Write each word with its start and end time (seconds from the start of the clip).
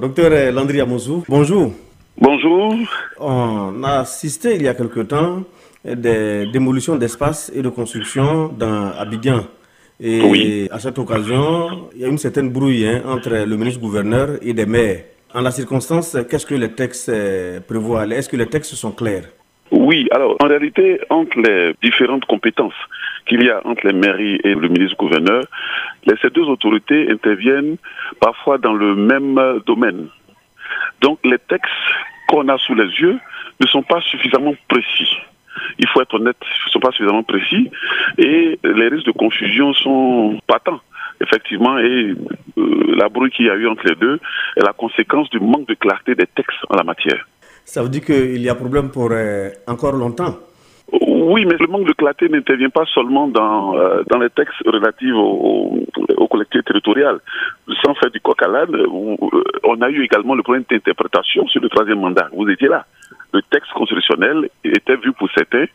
Docteur 0.00 0.52
Landry 0.54 0.80
Amozou, 0.80 1.22
bonjour. 1.28 1.70
Bonjour. 2.16 2.74
On 3.20 3.84
a 3.84 3.98
assisté 4.00 4.54
il 4.54 4.62
y 4.62 4.68
a 4.68 4.72
quelque 4.72 5.00
temps 5.00 5.42
des 5.84 6.46
démolitions 6.50 6.96
d'espaces 6.96 7.52
et 7.54 7.60
de 7.60 7.68
constructions 7.68 8.48
dans 8.48 8.90
Abidjan. 8.98 9.44
Et 10.00 10.66
à 10.70 10.78
cette 10.78 10.98
occasion, 10.98 11.90
il 11.94 12.00
y 12.00 12.04
a 12.06 12.08
une 12.08 12.16
certaine 12.16 12.48
brouille 12.48 12.88
hein, 12.88 13.02
entre 13.06 13.44
le 13.46 13.56
ministre-gouverneur 13.56 14.38
et 14.40 14.54
des 14.54 14.64
maires. 14.64 15.04
En 15.34 15.42
la 15.42 15.50
circonstance, 15.50 16.16
qu'est-ce 16.28 16.46
que 16.46 16.54
les 16.54 16.72
textes 16.72 17.10
euh, 17.10 17.60
prévoient? 17.60 18.06
Est-ce 18.06 18.30
que 18.30 18.36
les 18.38 18.46
textes 18.46 18.74
sont 18.74 18.92
clairs? 18.92 19.28
Oui, 19.70 20.08
alors 20.10 20.36
en 20.40 20.48
réalité, 20.48 21.00
entre 21.10 21.38
les 21.38 21.74
différentes 21.82 22.24
compétences 22.24 22.74
qu'il 23.26 23.42
y 23.44 23.50
a 23.50 23.60
entre 23.66 23.86
les 23.86 23.92
mairies 23.92 24.40
et 24.42 24.54
le 24.54 24.68
ministre-gouverneur, 24.68 25.44
ces 26.20 26.30
deux 26.30 26.44
autorités 26.44 27.10
interviennent 27.10 27.76
parfois 28.20 28.58
dans 28.58 28.74
le 28.74 28.94
même 28.94 29.60
domaine. 29.66 30.08
Donc 31.00 31.18
les 31.24 31.38
textes 31.38 31.72
qu'on 32.28 32.48
a 32.48 32.58
sous 32.58 32.74
les 32.74 32.88
yeux 33.00 33.18
ne 33.60 33.66
sont 33.66 33.82
pas 33.82 34.00
suffisamment 34.00 34.54
précis. 34.68 35.16
Il 35.78 35.86
faut 35.88 36.00
être 36.00 36.14
honnête, 36.14 36.36
ils 36.40 36.68
ne 36.68 36.70
sont 36.70 36.80
pas 36.80 36.90
suffisamment 36.92 37.22
précis 37.22 37.70
et 38.18 38.58
les 38.64 38.88
risques 38.88 39.06
de 39.06 39.12
confusion 39.12 39.72
sont 39.74 40.40
patents 40.46 40.80
effectivement, 41.22 41.78
et 41.78 42.14
euh, 42.58 42.96
la 42.96 43.08
bruit 43.08 43.30
qu'il 43.30 43.46
y 43.46 43.50
a 43.50 43.54
eu 43.54 43.68
entre 43.68 43.86
les 43.86 43.94
deux 43.94 44.18
est 44.56 44.62
la 44.62 44.72
conséquence 44.72 45.30
du 45.30 45.40
manque 45.40 45.68
de 45.68 45.74
clarté 45.74 46.14
des 46.14 46.26
textes 46.26 46.58
en 46.68 46.76
la 46.76 46.84
matière. 46.84 47.26
Ça 47.64 47.82
veut 47.82 47.88
dire 47.88 48.04
qu'il 48.04 48.42
y 48.42 48.48
a 48.48 48.54
problème 48.54 48.90
pour 48.90 49.10
euh, 49.12 49.50
encore 49.66 49.92
longtemps? 49.92 50.38
Oui, 51.22 51.44
mais 51.46 51.56
le 51.58 51.66
manque 51.66 51.86
de 51.86 51.92
clarté 51.92 52.28
n'intervient 52.28 52.70
pas 52.70 52.84
seulement 52.86 53.28
dans, 53.28 53.76
euh, 53.76 54.02
dans 54.10 54.18
les 54.18 54.30
textes 54.30 54.60
relatifs 54.66 55.14
aux, 55.14 56.28
collectivités 56.28 56.66
territoriales. 56.66 57.20
Sans 57.84 57.94
faire 57.94 58.10
du 58.10 58.20
coq 58.20 58.42
à 58.42 58.48
l'âne, 58.48 58.74
on 58.90 59.80
a 59.82 59.90
eu 59.90 60.02
également 60.02 60.34
le 60.34 60.42
problème 60.42 60.64
d'interprétation 60.68 61.46
sur 61.48 61.60
le 61.60 61.68
troisième 61.68 62.00
mandat. 62.00 62.28
Vous 62.32 62.48
étiez 62.48 62.68
là. 62.68 62.86
Le 63.32 63.42
texte 63.42 63.70
constitutionnel 63.72 64.48
était 64.64 64.96
vu 64.96 65.12
pour 65.12 65.28
certains 65.36 65.66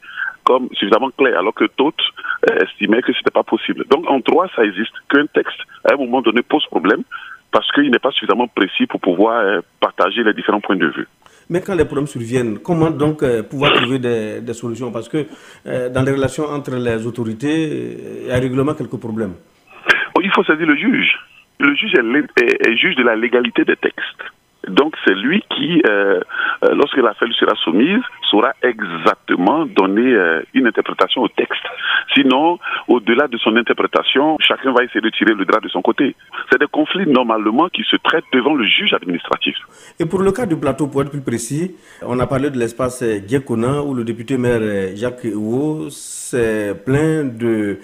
comme 0.43 0.69
suffisamment 0.73 1.11
clair, 1.11 1.37
alors 1.39 1.53
que 1.53 1.65
d'autres 1.77 2.13
euh, 2.49 2.63
estimaient 2.63 3.01
que 3.01 3.11
ce 3.11 3.17
n'était 3.17 3.31
pas 3.31 3.43
possible. 3.43 3.83
Donc 3.89 4.09
en 4.09 4.19
droit, 4.19 4.47
ça 4.55 4.63
existe 4.63 4.93
qu'un 5.09 5.25
texte, 5.27 5.59
à 5.83 5.93
un 5.93 5.97
moment 5.97 6.21
donné, 6.21 6.41
pose 6.41 6.65
problème 6.67 7.03
parce 7.51 7.69
qu'il 7.71 7.91
n'est 7.91 7.99
pas 7.99 8.11
suffisamment 8.11 8.47
précis 8.47 8.85
pour 8.87 8.99
pouvoir 8.99 9.39
euh, 9.41 9.61
partager 9.79 10.23
les 10.23 10.33
différents 10.33 10.61
points 10.61 10.75
de 10.75 10.87
vue. 10.87 11.07
Mais 11.49 11.61
quand 11.61 11.75
les 11.75 11.85
problèmes 11.85 12.07
surviennent, 12.07 12.59
comment 12.59 12.89
donc 12.89 13.23
euh, 13.23 13.43
pouvoir 13.43 13.73
trouver 13.73 13.99
des, 13.99 14.53
solutions? 14.53 14.91
Parce 14.91 15.07
que 15.09 15.25
dans 15.89 16.03
les 16.03 16.11
relations 16.11 16.45
entre 16.45 16.75
les 16.75 17.05
autorités, 17.05 18.23
il 18.23 18.27
y 18.27 18.31
a 18.31 18.35
régulièrement 18.35 18.73
quelques 18.73 18.99
problèmes. 18.99 19.33
Oh, 20.15 20.21
il 20.23 20.31
faut 20.31 20.43
saisir 20.43 20.65
le 20.65 20.75
juge. 20.75 21.17
Le 21.59 21.73
juge 21.75 21.93
est 21.95 22.77
juge 22.77 22.95
de 22.95 23.03
la 23.03 23.15
légalité 23.15 23.65
des 23.65 23.75
textes. 23.75 24.23
Donc 24.67 24.95
c'est 25.05 25.13
lui 25.13 25.43
qui, 25.55 25.81
euh, 25.87 26.19
euh, 26.65 26.73
lorsque 26.73 26.97
l'affaire 26.97 27.27
sera 27.39 27.55
soumise, 27.55 28.01
saura 28.29 28.53
exactement 28.61 29.65
donner 29.65 30.13
euh, 30.13 30.41
une 30.53 30.67
interprétation 30.67 31.21
au 31.21 31.27
texte. 31.29 31.63
Sinon, 32.17 32.57
au-delà 32.87 33.27
de 33.27 33.37
son 33.37 33.55
interprétation, 33.55 34.37
chacun 34.39 34.73
va 34.73 34.83
essayer 34.83 35.01
de 35.01 35.09
tirer 35.09 35.35
le 35.35 35.45
drap 35.45 35.61
de 35.61 35.69
son 35.69 35.83
côté. 35.83 36.15
C'est 36.51 36.59
des 36.59 36.67
conflits 36.67 37.05
normalement 37.07 37.69
qui 37.69 37.83
se 37.83 37.95
traitent 37.97 38.31
devant 38.33 38.55
le 38.55 38.65
juge 38.65 38.93
administratif. 38.93 39.55
Et 39.99 40.05
pour 40.05 40.21
le 40.23 40.31
cas 40.31 40.47
du 40.47 40.55
plateau, 40.55 40.87
pour 40.87 41.03
être 41.03 41.11
plus 41.11 41.21
précis, 41.21 41.75
on 42.01 42.19
a 42.19 42.25
parlé 42.25 42.49
de 42.49 42.57
l'espace 42.57 43.03
Diekona 43.03 43.83
où 43.83 43.93
le 43.93 44.03
député 44.03 44.37
maire 44.37 44.95
Jacques 44.95 45.27
Ouo 45.35 45.89
s'est 45.91 46.73
plaint 46.85 47.37
de 47.37 47.77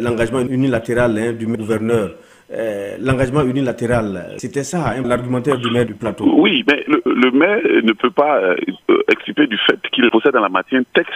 l'engagement 0.00 0.40
unilatéral 0.40 1.18
hein, 1.18 1.32
du 1.32 1.46
gouverneur. 1.46 2.10
Euh, 2.52 2.96
l'engagement 3.00 3.42
unilatéral. 3.44 4.34
C'était 4.36 4.62
ça, 4.62 4.90
hein, 4.90 5.02
l'argumentaire 5.06 5.56
du 5.56 5.70
maire 5.70 5.86
du 5.86 5.94
plateau. 5.94 6.30
Oui, 6.36 6.62
mais 6.68 6.84
le, 6.86 7.30
maire 7.30 7.62
ne 7.82 7.92
peut 7.92 8.10
pas 8.10 8.40
euh, 8.42 8.56
expliquer 9.08 9.46
du 9.46 9.56
fait 9.56 9.78
qu'il 9.90 10.10
possède 10.10 10.32
dans 10.32 10.42
la 10.42 10.50
matière 10.50 10.82
un 10.82 10.84
texte 10.92 11.14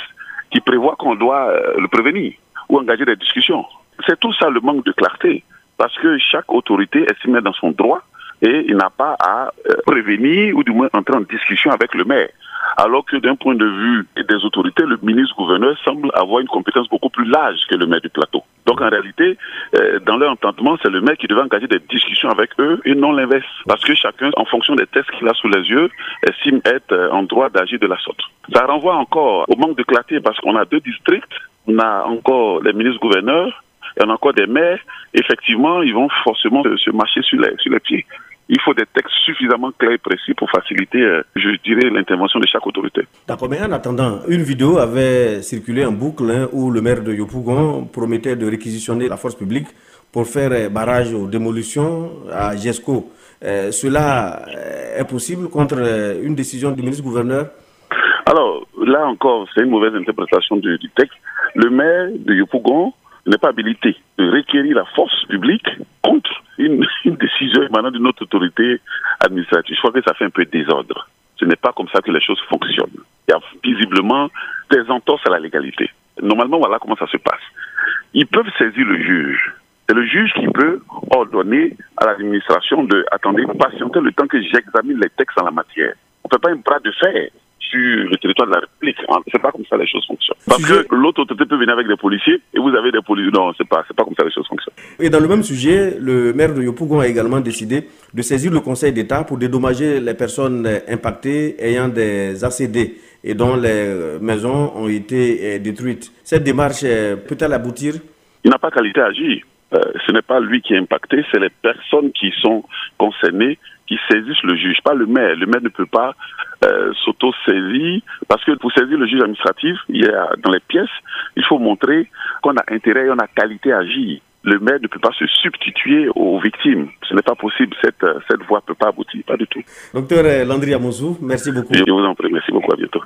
qui 0.50 0.60
prévoit 0.60 0.96
qu'on 0.98 1.14
doit 1.14 1.48
euh, 1.50 1.74
le 1.78 1.88
prévenir 1.88 2.32
ou 2.68 2.78
engager 2.78 3.04
des 3.04 3.16
discussions. 3.16 3.64
C'est 4.06 4.18
tout 4.20 4.32
ça 4.34 4.50
le 4.50 4.60
manque 4.60 4.84
de 4.84 4.92
clarté, 4.92 5.44
parce 5.78 5.96
que 5.98 6.18
chaque 6.18 6.52
autorité 6.52 7.06
estime 7.10 7.40
dans 7.40 7.52
son 7.54 7.70
droit 7.70 8.02
et 8.42 8.66
il 8.68 8.76
n'a 8.76 8.90
pas 8.90 9.16
à 9.18 9.50
prévenir 9.86 10.56
ou 10.56 10.62
du 10.62 10.72
moins 10.72 10.88
entrer 10.92 11.16
en 11.16 11.20
discussion 11.20 11.70
avec 11.70 11.94
le 11.94 12.04
maire 12.04 12.28
alors 12.76 13.04
que 13.04 13.16
d'un 13.16 13.36
point 13.36 13.54
de 13.54 13.64
vue 13.64 14.06
des 14.16 14.44
autorités, 14.44 14.84
le 14.84 14.98
ministre-gouverneur 15.02 15.76
semble 15.84 16.10
avoir 16.14 16.40
une 16.40 16.48
compétence 16.48 16.88
beaucoup 16.88 17.08
plus 17.08 17.24
large 17.24 17.58
que 17.68 17.74
le 17.74 17.86
maire 17.86 18.00
du 18.00 18.08
plateau. 18.08 18.42
Donc 18.66 18.80
en 18.80 18.88
réalité, 18.88 19.38
euh, 19.76 19.98
dans 20.00 20.16
leur 20.16 20.32
entendement, 20.32 20.76
c'est 20.82 20.90
le 20.90 21.00
maire 21.00 21.16
qui 21.16 21.26
devait 21.26 21.40
engager 21.40 21.68
des 21.68 21.78
discussions 21.78 22.28
avec 22.28 22.50
eux 22.58 22.80
et 22.84 22.94
non 22.94 23.12
l'inverse. 23.12 23.46
Parce 23.66 23.82
que 23.84 23.94
chacun, 23.94 24.30
en 24.36 24.44
fonction 24.44 24.74
des 24.74 24.86
tests 24.86 25.10
qu'il 25.12 25.28
a 25.28 25.34
sous 25.34 25.48
les 25.48 25.62
yeux, 25.68 25.90
estime 26.28 26.60
être 26.64 26.92
euh, 26.92 27.10
en 27.10 27.22
droit 27.22 27.48
d'agir 27.48 27.78
de 27.78 27.86
la 27.86 27.98
sorte. 27.98 28.20
Ça 28.52 28.66
renvoie 28.66 28.96
encore 28.96 29.46
au 29.48 29.56
manque 29.56 29.76
de 29.76 29.82
clarté 29.82 30.20
parce 30.20 30.38
qu'on 30.40 30.56
a 30.56 30.64
deux 30.64 30.80
districts, 30.80 31.32
on 31.66 31.78
a 31.78 32.04
encore 32.04 32.62
les 32.62 32.72
ministres-gouverneurs 32.72 33.64
et 33.98 34.04
on 34.04 34.10
a 34.10 34.14
encore 34.14 34.34
des 34.34 34.46
maires. 34.46 34.80
Effectivement, 35.14 35.82
ils 35.82 35.94
vont 35.94 36.08
forcément 36.24 36.62
se 36.62 36.90
marcher 36.90 37.22
sur 37.22 37.40
les, 37.40 37.54
sur 37.58 37.72
les 37.72 37.80
pieds 37.80 38.06
il 38.48 38.60
faut 38.60 38.74
des 38.74 38.84
textes 38.94 39.14
suffisamment 39.24 39.72
clairs 39.72 39.92
et 39.92 39.98
précis 39.98 40.32
pour 40.34 40.48
faciliter, 40.50 41.02
euh, 41.02 41.22
je 41.34 41.48
dirais, 41.64 41.90
l'intervention 41.90 42.38
de 42.38 42.46
chaque 42.46 42.66
autorité. 42.66 43.02
D'accord, 43.26 43.48
mais 43.48 43.60
en 43.60 43.72
attendant, 43.72 44.20
une 44.28 44.42
vidéo 44.42 44.78
avait 44.78 45.42
circulé 45.42 45.84
en 45.84 45.92
boucle 45.92 46.30
hein, 46.30 46.48
où 46.52 46.70
le 46.70 46.80
maire 46.80 47.02
de 47.02 47.12
Yopougon 47.12 47.84
promettait 47.86 48.36
de 48.36 48.46
réquisitionner 48.48 49.08
la 49.08 49.16
force 49.16 49.34
publique 49.34 49.66
pour 50.12 50.26
faire 50.26 50.52
euh, 50.52 50.68
barrage 50.68 51.12
aux 51.12 51.26
démolitions 51.26 52.10
à 52.32 52.56
GESCO. 52.56 53.10
Euh, 53.44 53.70
cela 53.70 54.46
est 54.96 55.04
possible 55.04 55.48
contre 55.50 55.78
une 56.22 56.34
décision 56.34 56.70
du 56.70 56.82
ministre-gouverneur 56.82 57.48
Alors, 58.24 58.66
là 58.86 59.06
encore, 59.06 59.48
c'est 59.54 59.62
une 59.62 59.70
mauvaise 59.70 59.94
interprétation 59.94 60.56
du, 60.56 60.78
texte. 60.94 61.16
Le 61.54 61.70
maire 61.70 62.08
de 62.12 62.34
Yopougon 62.34 62.92
n'est 63.26 63.38
pas 63.38 63.48
habilité 63.48 63.96
de 64.18 64.30
requérir 64.30 64.76
la 64.76 64.84
force 64.94 65.24
publique 65.26 65.68
contre 66.02 66.30
une, 66.58 66.86
décision 67.04 67.62
émanant 67.62 67.90
d'une 67.90 68.06
autre 68.06 68.22
autorité 68.22 68.80
administrative. 69.20 69.74
Je 69.74 69.80
crois 69.80 69.92
que 69.92 70.02
ça 70.06 70.14
fait 70.14 70.24
un 70.24 70.30
peu 70.30 70.44
désordre. 70.44 71.08
Ce 71.38 71.44
n'est 71.44 71.56
pas 71.56 71.72
comme 71.72 71.88
ça 71.92 72.00
que 72.00 72.10
les 72.10 72.20
choses 72.20 72.40
fonctionnent. 72.48 73.02
Il 73.28 73.32
y 73.32 73.34
a 73.34 73.40
visiblement 73.62 74.30
des 74.70 74.88
entorses 74.88 75.22
à 75.26 75.30
la 75.30 75.38
légalité. 75.38 75.90
Normalement, 76.22 76.58
voilà 76.58 76.78
comment 76.78 76.96
ça 76.96 77.06
se 77.06 77.18
passe. 77.18 77.42
Ils 78.14 78.26
peuvent 78.26 78.50
saisir 78.56 78.86
le 78.86 79.02
juge. 79.02 79.52
C'est 79.88 79.94
le 79.94 80.06
juge 80.06 80.32
qui 80.32 80.48
peut 80.48 80.80
ordonner 81.10 81.76
à 81.98 82.06
l'administration 82.06 82.84
de 82.84 83.04
attendez, 83.12 83.44
patienter 83.58 84.00
le 84.00 84.12
temps 84.12 84.26
que 84.26 84.40
j'examine 84.40 84.98
les 85.00 85.10
textes 85.10 85.40
en 85.40 85.44
la 85.44 85.50
matière. 85.50 85.94
On 86.24 86.28
ne 86.28 86.36
fait 86.36 86.42
pas 86.42 86.50
un 86.50 86.56
bras 86.56 86.80
de 86.80 86.90
fer 86.92 87.30
sur 87.76 88.10
le 88.10 88.16
territoire 88.16 88.48
de 88.48 88.54
la 88.54 88.60
République. 88.60 88.96
Hein. 89.08 89.18
C'est 89.30 89.40
pas 89.40 89.52
comme 89.52 89.64
ça 89.68 89.76
les 89.76 89.86
choses 89.86 90.06
fonctionnent. 90.06 90.36
Parce 90.46 90.64
que 90.64 90.94
l'autre 90.94 91.22
autorité 91.22 91.44
peut 91.46 91.56
venir 91.56 91.74
avec 91.74 91.86
des 91.86 91.96
policiers 91.96 92.40
et 92.54 92.58
vous 92.58 92.74
avez 92.74 92.92
des 92.92 93.02
policiers. 93.02 93.30
Non, 93.32 93.52
c'est 93.56 93.68
pas, 93.68 93.84
c'est 93.86 93.96
pas 93.96 94.04
comme 94.04 94.14
ça 94.18 94.24
les 94.24 94.32
choses 94.32 94.46
fonctionnent. 94.46 94.74
Et 94.98 95.10
dans 95.10 95.20
le 95.20 95.28
même 95.28 95.42
sujet, 95.42 95.96
le 96.00 96.32
maire 96.32 96.54
de 96.54 96.62
Yopougon 96.62 97.00
a 97.00 97.08
également 97.08 97.40
décidé 97.40 97.88
de 98.12 98.22
saisir 98.22 98.52
le 98.52 98.60
Conseil 98.60 98.92
d'État 98.92 99.24
pour 99.24 99.38
dédommager 99.38 100.00
les 100.00 100.14
personnes 100.14 100.66
impactées 100.88 101.56
ayant 101.62 101.88
des 101.88 102.44
ACD 102.44 102.96
et 103.24 103.34
dont 103.34 103.56
les 103.56 104.18
maisons 104.20 104.72
ont 104.76 104.88
été 104.88 105.56
euh, 105.56 105.58
détruites. 105.58 106.12
Cette 106.22 106.44
démarche 106.44 106.82
euh, 106.84 107.16
peut-elle 107.16 107.52
aboutir? 107.52 107.94
Il 108.44 108.50
n'a 108.50 108.58
pas 108.58 108.70
qualité 108.70 109.00
à 109.00 109.06
agir. 109.06 109.42
Euh, 109.74 109.80
ce 110.06 110.12
n'est 110.12 110.22
pas 110.22 110.38
lui 110.40 110.60
qui 110.62 110.74
est 110.74 110.78
impacté, 110.78 111.24
c'est 111.30 111.40
les 111.40 111.50
personnes 111.50 112.12
qui 112.12 112.32
sont 112.40 112.64
concernées 112.98 113.58
qui 113.86 113.98
saisissent 114.10 114.42
le 114.42 114.56
juge, 114.56 114.78
pas 114.82 114.94
le 114.94 115.06
maire. 115.06 115.36
Le 115.36 115.46
maire 115.46 115.62
ne 115.62 115.68
peut 115.68 115.86
pas 115.86 116.14
euh, 116.64 116.92
s'auto-saisir 117.04 118.00
parce 118.28 118.44
que 118.44 118.52
pour 118.52 118.72
saisir 118.72 118.98
le 118.98 119.06
juge 119.06 119.20
administratif, 119.20 119.76
il 119.88 120.04
y 120.04 120.08
a 120.08 120.30
dans 120.42 120.50
les 120.50 120.60
pièces, 120.60 120.90
il 121.36 121.44
faut 121.44 121.58
montrer 121.58 122.08
qu'on 122.42 122.56
a 122.56 122.64
intérêt 122.68 123.06
et 123.06 123.10
on 123.10 123.18
a 123.18 123.26
qualité 123.28 123.72
à 123.72 123.78
agir. 123.78 124.20
Le 124.42 124.60
maire 124.60 124.78
ne 124.80 124.86
peut 124.86 125.00
pas 125.00 125.10
se 125.18 125.26
substituer 125.26 126.08
aux 126.14 126.38
victimes. 126.38 126.88
Ce 127.08 127.14
n'est 127.14 127.22
pas 127.22 127.34
possible. 127.34 127.74
Cette, 127.82 128.06
cette 128.30 128.42
voie 128.44 128.58
ne 128.58 128.66
peut 128.66 128.78
pas 128.78 128.88
aboutir. 128.88 129.24
Pas 129.26 129.36
du 129.36 129.46
tout. 129.48 129.62
Docteur 129.92 130.46
Landry 130.46 130.72
Amozou, 130.72 131.18
merci 131.20 131.50
beaucoup. 131.50 131.74
Je 131.74 131.82
vous 131.82 132.04
en 132.04 132.14
prie. 132.14 132.30
Merci 132.32 132.52
beaucoup. 132.52 132.72
À 132.72 132.76
bientôt. 132.76 133.02